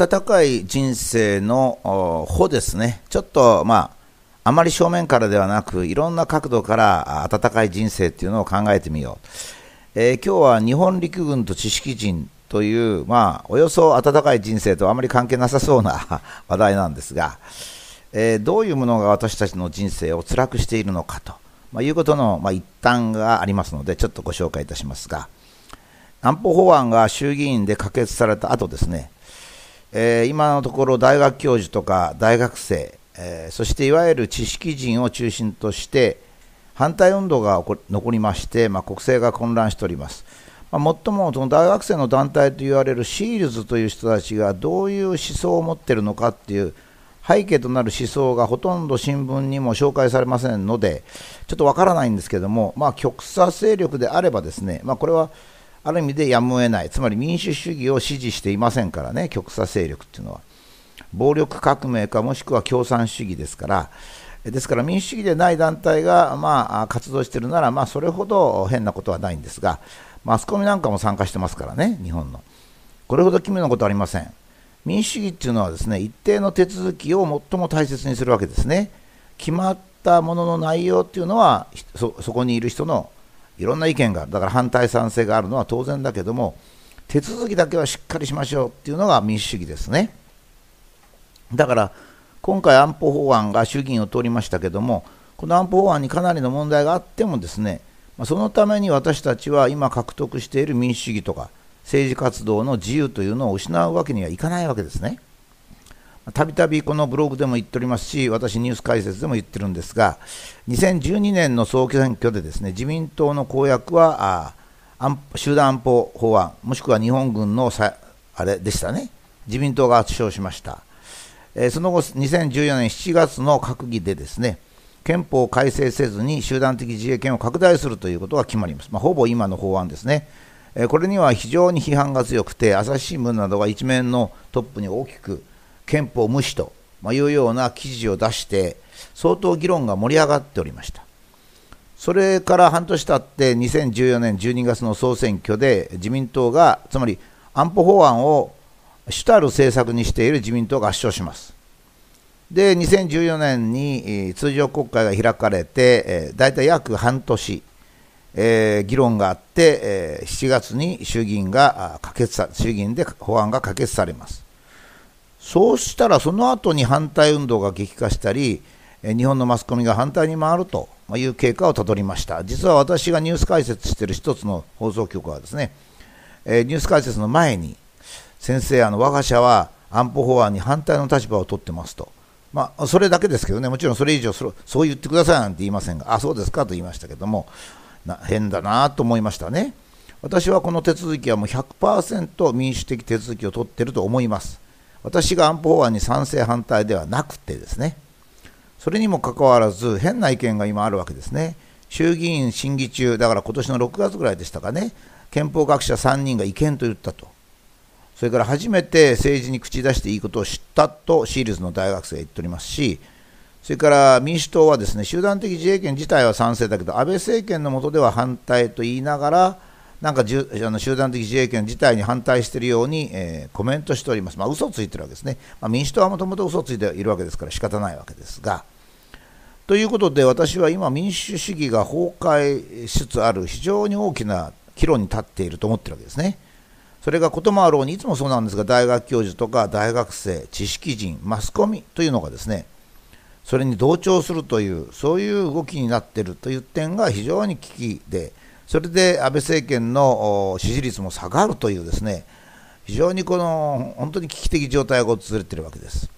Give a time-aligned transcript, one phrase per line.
[0.00, 1.80] 温かい人生の
[2.28, 3.90] 方ですね、ちょっとま
[4.44, 9.28] あ、あまり正面からではなく、いろんな角度から温かい人生っていうのを考えてみよう。
[9.96, 17.38] えー、今日は日本陸軍と知識人という、まあ、およそ温かい人生とあまり関係なさそうな 話題なんですが、
[18.12, 21.32] えー、どういうものが私たちの人生を辛くしているのかと、
[21.72, 25.26] まあ、いうことの、まあ、一端がありますので、ちょっとご紹介いたしますが、
[26.22, 29.10] 安保法案が衆議院で可決された後ですね、
[29.92, 36.18] えー、今のところ大学教授とか大学生、えー、そしていわゆる知識人を中心として
[36.74, 40.24] 反対運動が残りまして、まあ、国政が混乱しております。
[40.70, 46.74] まあ、最もその大学生の団体と言われるシールズという人たちがどういう思想を持っているのかっていう
[47.26, 51.02] 背景となる思想がほとんど新聞にも紹介されませんので、
[51.46, 55.30] ちょっとわからないんですけども、まあ、極左勢力であればですね、まあ、これは
[55.88, 60.42] ある意味でやむを得ない、つまり民主主義を支持していませんからね、極左勢力っていうのは。
[61.14, 63.90] 暴力革命かもしくは共産主義ですから、
[64.44, 69.78] ですから民主主義でない団体が、まあ、活動しているなら、まあ、それほど変なことはないんですが、
[70.26, 72.42] マスコミなんかも参加してますからね、日本の。
[73.06, 74.30] これほど奇妙なことはありません。
[74.84, 78.90] 民主主義っていうのはですね、一定の手続きを最も大切にするわけですね。
[79.38, 83.08] 決まったものの内容っていうのは、そこにいる人の
[83.58, 86.56] いろんな意見がある、だから反対賛成があるのは当然だけども、
[87.08, 90.14] 手続きだけはしっかりしましょうっていうのが民主主義ですね。
[91.54, 91.92] だから
[92.40, 95.04] 今回、安保法案が衆議院を通りましたけども、
[95.36, 97.80] この安保法案にかなりの問題があっても、ですね
[98.24, 101.50] そのために私たちは今獲得している民主主義とか
[101.84, 105.20] 政治活動の自由というのを失うわけにはいかないわけですね。
[106.34, 110.18] たびたびこのブログでも言っておりますし、私、ニュース解説でも言ってるんですが、
[110.68, 114.54] 2012年の総選挙でですね自民党の公約は
[114.98, 117.94] あ集団安保法案、もしくは日本軍のさ
[118.34, 119.10] あれでしたね、
[119.46, 120.82] 自民党が圧勝しました。
[121.54, 124.58] え、その後、2014年7月の閣議でですね
[125.04, 130.28] 憲法を改正せずに集団的自衛権を拡大するということが決まります、まあ、ほぼ今の法案ですね。
[130.74, 135.42] え、これには非常に批判が強くて、朝日新聞などが一面のトップに大きく
[135.88, 136.72] 憲法無視と
[137.04, 138.76] いうような記事を出して、
[139.14, 141.02] 相当議論が盛り上がっておりました。
[141.96, 147.18] それから半年経って2014年12月の総選挙で自民党が、つまり
[147.54, 148.52] 安保法案を
[149.10, 151.54] 主たる政策にしている自民党が圧勝します。
[152.50, 157.62] で、2014年に通常国会が開かれて、大体約半年、
[158.34, 164.47] えー、議論があって、えー、7月に衆議院が可決さ衆議院で法案が可決されます。
[165.48, 168.60] そうしたらその後に反対運動が激化したり、
[169.02, 172.44] 日本のマスコミが反対に回るという経過をたどりました。
[172.44, 175.72] 実は私がニュース解説している一つの放送局はですね、
[176.44, 177.76] ニュース解説の前に、
[178.38, 182.12] 先生、あの我が社は安保法案に反対の立場を取ってますと。
[182.52, 187.46] まあ、それだけですけどね、もちろんそれ以上そ、そう言ってくださいなんて言いませんが、あ、そうですかと言いましたけども、
[188.04, 189.72] な変だなと思いましたね。
[190.20, 194.67] 私はこの手続きはもう100%民主的手続きを取っていると思います。
[195.02, 197.96] 私が安保法案に賛成反対ではなくてですね、
[198.78, 201.56] それにもかかわらず、変な意見が今あるわけですね。
[201.88, 204.92] 衆議院審議中、だから今年の6月ぐらいでしたかね、
[205.30, 207.28] 憲法学者3人が違憲と言ったと。
[208.16, 212.98] それから初めて政治に口出していいことを知ったとシールズの大学生が言っておりますし、
[213.62, 219.58] それから民主党はですね集団的自衛権自体は賛成だけど、安倍政権の下では反対と言いながら、
[220.00, 228.64] なんかじゅあの集団的自衛権自体に反対しているように、えー、コメントしております、まあ嘘ついてるわけですね、まあ、民主党はもともと嘘ついているわけですから仕方ないわけですが。
[229.66, 236.38] ということで、私は今、民主主義が崩壊しつつある非常に大きな岐路に立っていると思っているわけですね。
[237.02, 242.64] それがこともあろうに、いつもそうなんですが、大学教授とか大学生、知識人、マスコミというのがですね、
[243.44, 248.32] それに同調するという、そういう動きになっているという点が非常に危機で、
[248.68, 252.24] それで安倍政権の支持率も下がるというですね
[252.84, 256.10] 非常にこの本当に危機的状態が訪れているわけです。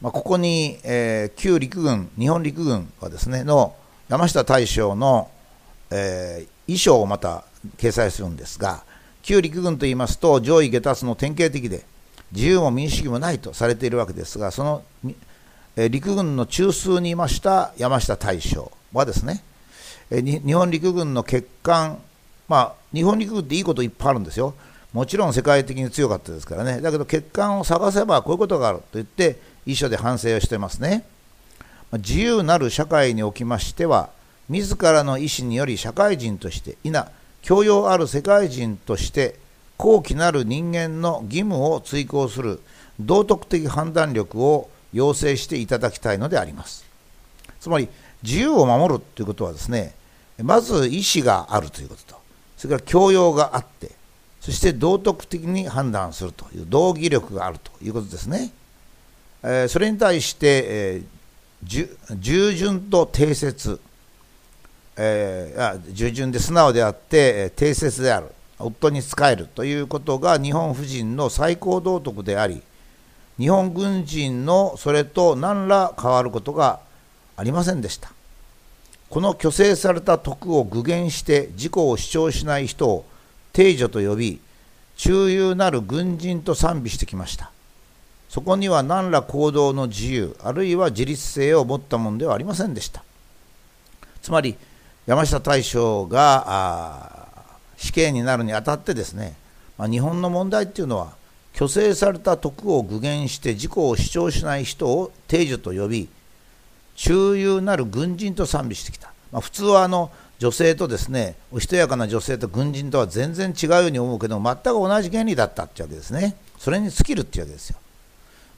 [0.00, 3.74] まあ、ここに、えー、旧陸軍、日本陸軍はですねの
[4.08, 5.30] 山下大将の、
[5.90, 7.44] えー、衣装をまた
[7.78, 8.84] 掲載するんですが、
[9.22, 11.84] 旧陸軍といいますと上位下達の典型的で
[12.30, 14.82] 自由も民主主義もないとされているわけですが、その、
[15.76, 19.42] えー、陸軍の中枢にいました山下大将はですね、
[20.10, 21.98] え日本陸軍の欠陥、
[22.48, 24.54] まあ、日本陸軍っていいこといっぱいあるんですよ。
[24.92, 26.80] もちろん世界的に強かったですからね。
[26.80, 31.04] だけど欠陥を探せばこういうことがあると言って、一緒で反省をしてますね。
[31.92, 34.10] 自由なる社会におきましては、
[34.48, 37.10] 自らの意思により社会人として、いな、
[37.42, 39.36] 教養ある世界人として、
[39.76, 42.60] 高貴なる人間の義務を追行する
[42.98, 46.86] 道徳的判断力を要請していただきたいのであります
[47.60, 47.88] つまり
[48.22, 49.94] 自由を守るということはですね
[50.42, 52.20] まず意思があるということと
[52.56, 53.90] それから教養があって
[54.40, 58.52] そして道徳的に判断するという道義力があるということですね、
[59.42, 63.80] えー、それに対して、えー、従順と定説、
[64.96, 68.30] えー、従順で素直であって定説である。
[68.58, 72.62] 夫に仕えるということが日本婦人の最高道徳であり
[73.38, 76.80] 日本軍人のそれと何ら変わることが
[77.36, 78.12] ありませんでした。
[79.08, 83.04] この虚勢された徳を具現して自己を主張しない人を
[83.52, 84.40] 定女と呼び
[84.96, 87.50] 忠勇なる軍人と賛美してきました。
[88.28, 93.04] そこには何ら行動の自由あるいは自立性を持ったものではありませんでした。
[94.20, 94.56] つまり
[95.06, 97.28] 山下大将が
[97.76, 99.36] 死刑になるにあたってですね、
[99.78, 101.14] まあ、日本の問題っていうのは
[101.54, 106.08] 虚勢された徳を具現して自己を主張しない人を定女と呼び
[106.96, 116.36] 忠勇なる軍人と賛美してきた、まあ、普通はあの女性とですねおしとやかな女性と軍人とは全然違うように思うけど全く同じ原理だったってわけですね。
[116.58, 117.76] それに尽きるってわけですよ。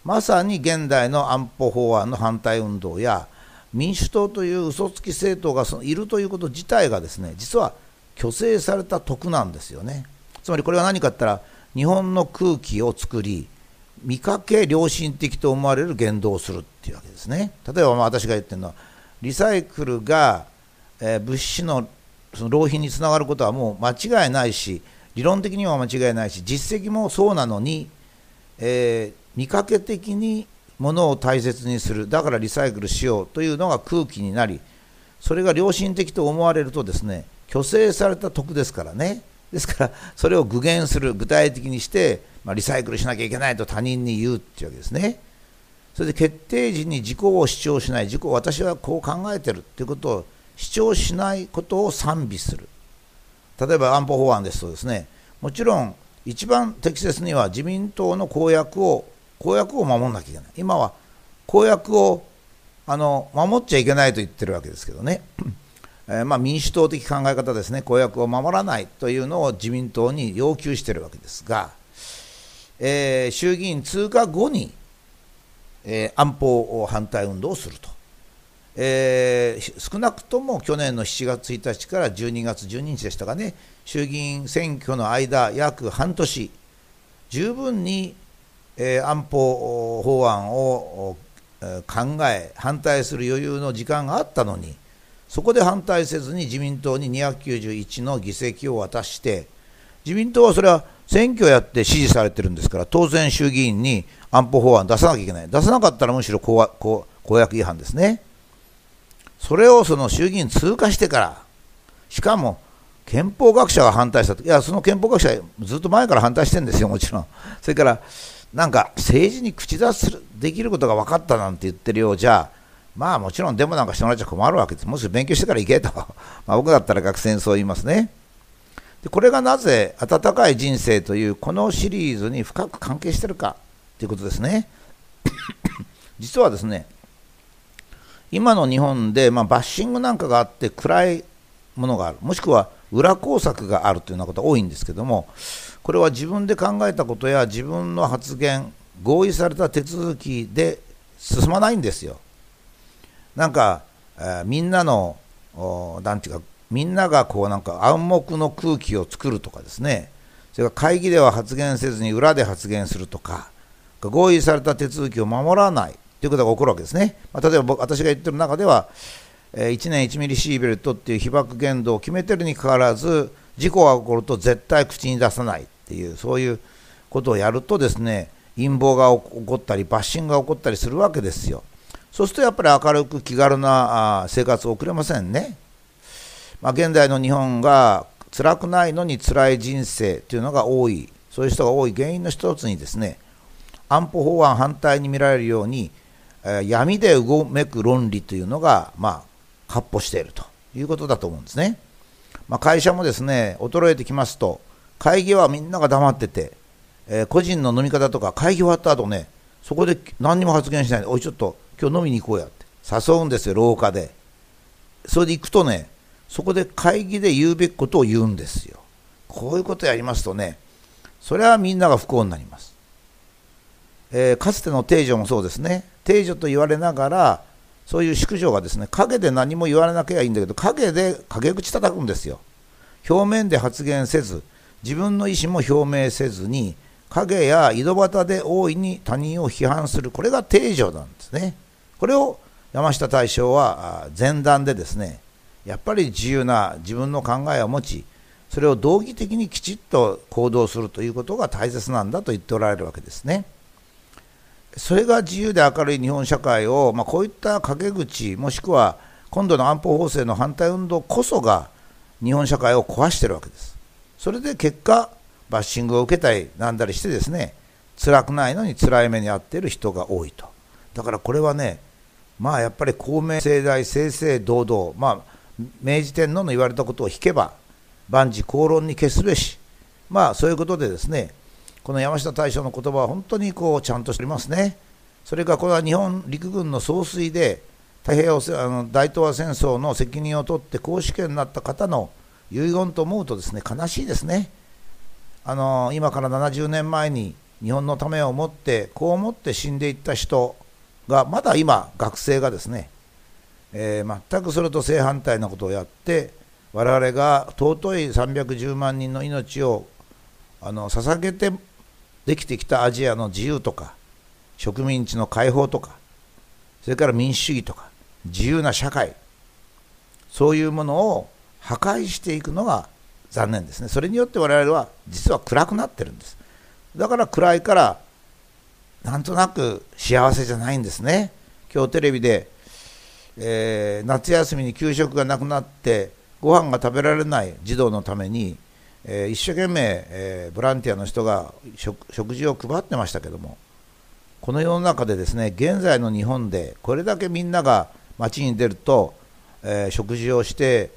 [0.05, 3.27] まさに現代の安保法案の反対運動や
[3.75, 7.75] 民主党という嘘つき政党がそのいるということ自体がですね実は
[8.17, 10.05] 虚勢された徳なんですよね。
[10.43, 11.43] つまりこれは何かって言ったら
[11.75, 13.47] 日本の空気を作り
[14.03, 17.53] 見かけ良心的と思われる言動をするっていうわけですね。
[17.67, 18.75] 例えばまあ私が言ってるのは
[19.23, 20.47] リサイクルが、
[21.01, 21.89] えー、物資の
[22.35, 24.83] その浪費につながることはもう間違いないし
[25.15, 27.89] 理論的には間違いないし実績もそうなのに、
[28.59, 30.47] えー、見かけ的に
[30.79, 34.61] ものを大切にするだからリサイクルしようというのが空気になり
[35.21, 39.23] それが良心的と思われるとですね虚勢された徳ですからね。
[39.51, 45.21] ですからそれを具現する具体的にしてまあ、リサイクルしなきゃいけないと他人に言うっていうわけですね。
[45.93, 52.67] それで決定時に自己を主張しない、自己私はこう考えてるっていうことを主張しないことを賛美する。
[53.61, 55.07] 例えば安保法案ですとですね、
[55.43, 59.05] もちろん一番適切には自民党の公約を
[59.39, 60.49] 公約を守らなきゃいけない。
[60.57, 60.95] 今は
[61.47, 62.25] 公約を
[62.87, 65.21] あの守っちゃいけないと言ってるわけですけどね。
[66.09, 71.77] えー、まあ、民主党的考え方ですね、公約を守らないというのを自民党に要求してるわけですが、
[72.79, 74.73] えー、衆議院通過後に、
[75.85, 77.89] えー、安保反対運動をすると、
[78.77, 83.55] えー、少なくとも去年の7月1日から12月12日でしたかね、
[83.85, 86.51] 衆議院選挙の間、約半年、
[87.31, 88.15] 十分に、
[88.77, 91.17] え、安保法案を
[91.61, 94.77] 考え、反対する余裕の時間があったのに、
[95.29, 99.47] そこで反対せずに自民党に291の議席を渡して、
[100.05, 105.49] 自民党はそれは選挙やって支持されてるんですから、当然衆議院に安保法案出さなきゃいけない。
[105.49, 106.69] 出さなかったらむしろ公
[107.25, 108.23] 公約違反ですね。
[109.39, 111.43] それをその衆議院通過してから、
[112.11, 112.61] しかも
[113.07, 114.43] 憲法学者が反対したと。
[114.43, 117.27] いや、その憲法学者ずっと前から反対してるんですよ、もちろん。
[117.63, 118.01] それから、
[118.53, 122.51] なんか政治に口出すできることが分かったなんて言ってるようじゃ、
[122.95, 124.87] まあもちろんデモなんかしてもらっちゃ困るわけです。
[124.87, 125.91] もし勉強してから行けと。
[126.47, 128.11] まあ僕だったら学生にそう言いますね。
[129.03, 133.57] でこれがなぜ「温かい人生」というこのシリーズに深く関係しているか
[133.99, 134.69] ということですね。
[136.19, 136.87] 実はですね
[138.31, 141.25] 今の日本で、まあ、バッシングなんかがあって暗い
[141.77, 145.29] ものがあるもしくは裏工作があるというようなことが多いんですけども
[145.83, 150.81] これは自分で考えたことや自分の発言合意された手続きで
[151.19, 152.19] 進まないんですよ。
[153.37, 153.83] なんか、
[154.19, 155.17] えー、みんなの
[156.03, 160.11] 何て言うかみんながこうなんか暗黙の空気を作るとかですね、
[160.53, 163.51] それから会議では発言せずに裏で発言するとか、
[164.01, 167.17] 合意された手続きを守らないということが起こるわけですね。
[167.33, 168.89] まあ、例えば僕私が言ってる中では、
[169.53, 176.61] え1年1ミリシーベルトっていう被爆限度を決めてるにかかわらず、事故が起こると絶対口に出さないっていう、そういう
[177.09, 181.63] ことをやるとですね、陰謀が起こったり、バッシングが起こったりするわけですよ。
[182.13, 185.57] そうするとやっぱり明るく気軽な生活を送れませんね。
[186.61, 193.19] まあ、現代の日本が辛くないのに辛い人生というのが多い、そういう人が多い原因の一つにですね、
[193.89, 195.91] 安保法案反対に見られるように、
[196.45, 199.25] えー、闇でうごめく論理というのが、ま
[199.69, 201.79] あ、闊歩しているということだと思うんですね。
[202.49, 204.61] まあ、会社もですね、衰えてきますと、
[204.99, 206.53] 会議はみんなが黙ってて、
[207.07, 209.29] えー、個人の飲み方とか会議終わった後ね、
[209.63, 214.11] そこで何にも発言しないで、おい、ちょっと今日飲みに行こうやって誘うんですよ、廊下で。
[215.07, 215.89] それで行くとね、
[216.29, 218.79] そこで会議で言うべきことを言うんですよ。
[219.27, 220.59] こういうことやりますとね、
[221.21, 222.79] それはみんなが不幸になります。
[224.11, 227.43] えー、かつての定女もそうですね定女と言われながら
[227.87, 232.41] そういう淑女がですね陰で何も言われなきゃいいんだけど陰で陰口叩くんですよ
[233.09, 234.43] 表面で発言せず
[234.83, 236.75] 自分の意思も表明せずに
[237.11, 241.55] 影や井戸端で大いに他人を批判するこれが定女なんですね
[241.99, 242.39] これを
[242.73, 245.21] 山下大将は前段でですね
[245.65, 248.05] やっぱり自由な自分の考えを持ち
[248.49, 253.45] それを道義的にきちっと行動するということが大切なんだと言っておられるわけですね。
[254.77, 258.97] それが自由で明るい日本社会を、まあ、こういった陰口もしくは
[259.31, 261.69] 今度の安保法制の反対運動こそが
[262.23, 263.77] 日本社会を壊しているわけです
[264.19, 265.11] それで結果
[265.51, 267.55] バッシングを受けたりなんだりしてですね
[268.03, 270.47] 辛くないのに辛い目に遭っている人が多いと
[270.95, 271.81] だからこれはね
[272.39, 275.38] まあやっぱり公明正大正々堂々まあ
[275.83, 277.53] 明治天皇の言われたことを引けば
[278.09, 279.59] 万事公論に決すべし
[280.09, 281.31] まあそういうことでですね
[281.83, 284.77] この山下大将の言葉は本当にこうちゃんとしておりますね。
[285.25, 287.63] それからこれは日本陸軍の総帥で
[288.03, 292.11] 太平洋あの大東亜戦争の責任を取って公主権になった方の
[292.51, 294.51] 遺言と思うとですね悲しいですね。
[295.45, 300.57] あの今から70年前に日本のためを思ってこう思って死んでいった人
[301.09, 302.91] がまだ今学生がですね、
[303.73, 306.33] えー、全くそれと正反対なことをやって
[306.73, 309.87] 我々が尊い310万人の命を
[310.61, 311.53] あの捧げて
[312.27, 313.95] できてきたアジアの自由とか
[314.57, 315.97] 植民地の解放とか
[316.83, 317.89] それから民主主義とか
[318.25, 319.15] 自由な社会
[320.31, 322.89] そういうものを破壊していくのが
[323.31, 323.89] 残念ですね。
[323.89, 326.39] それによって我々は実は暗くなってるんです。
[326.97, 328.01] だから暗いから
[329.05, 331.31] なんとなく幸せじゃないんですね。
[331.73, 332.49] 今日テレビで、
[333.39, 338.57] えー、夏休みに給食がなくなってご飯が食べられない児童のために
[339.05, 343.57] えー、一生懸命、えー、ボランティアの人が食事を配ってましたけども
[344.41, 349.15] この世の中でですね現在の日本でこれだけみんなが街に出ると、
[349.63, 350.91] え、食事をして、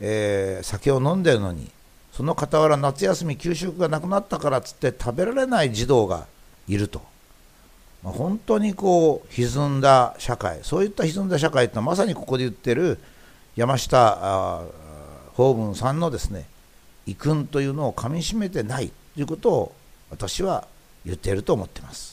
[0.00, 1.70] え酒を飲んでるのに
[2.12, 6.26] その傍ら夏休み給食がなくなったからっつって食べられない児童が
[6.66, 7.02] いると、
[8.02, 12.98] 本当にこう歪んだ社会そういった歪んだ社会というのはまさにここで言っている
[13.54, 14.64] 山下
[15.34, 16.46] 法文さんのですね
[17.06, 19.72] 遺訓というのをかみしめてないということを
[20.10, 20.66] 私は
[21.04, 22.11] 言っていると思っています。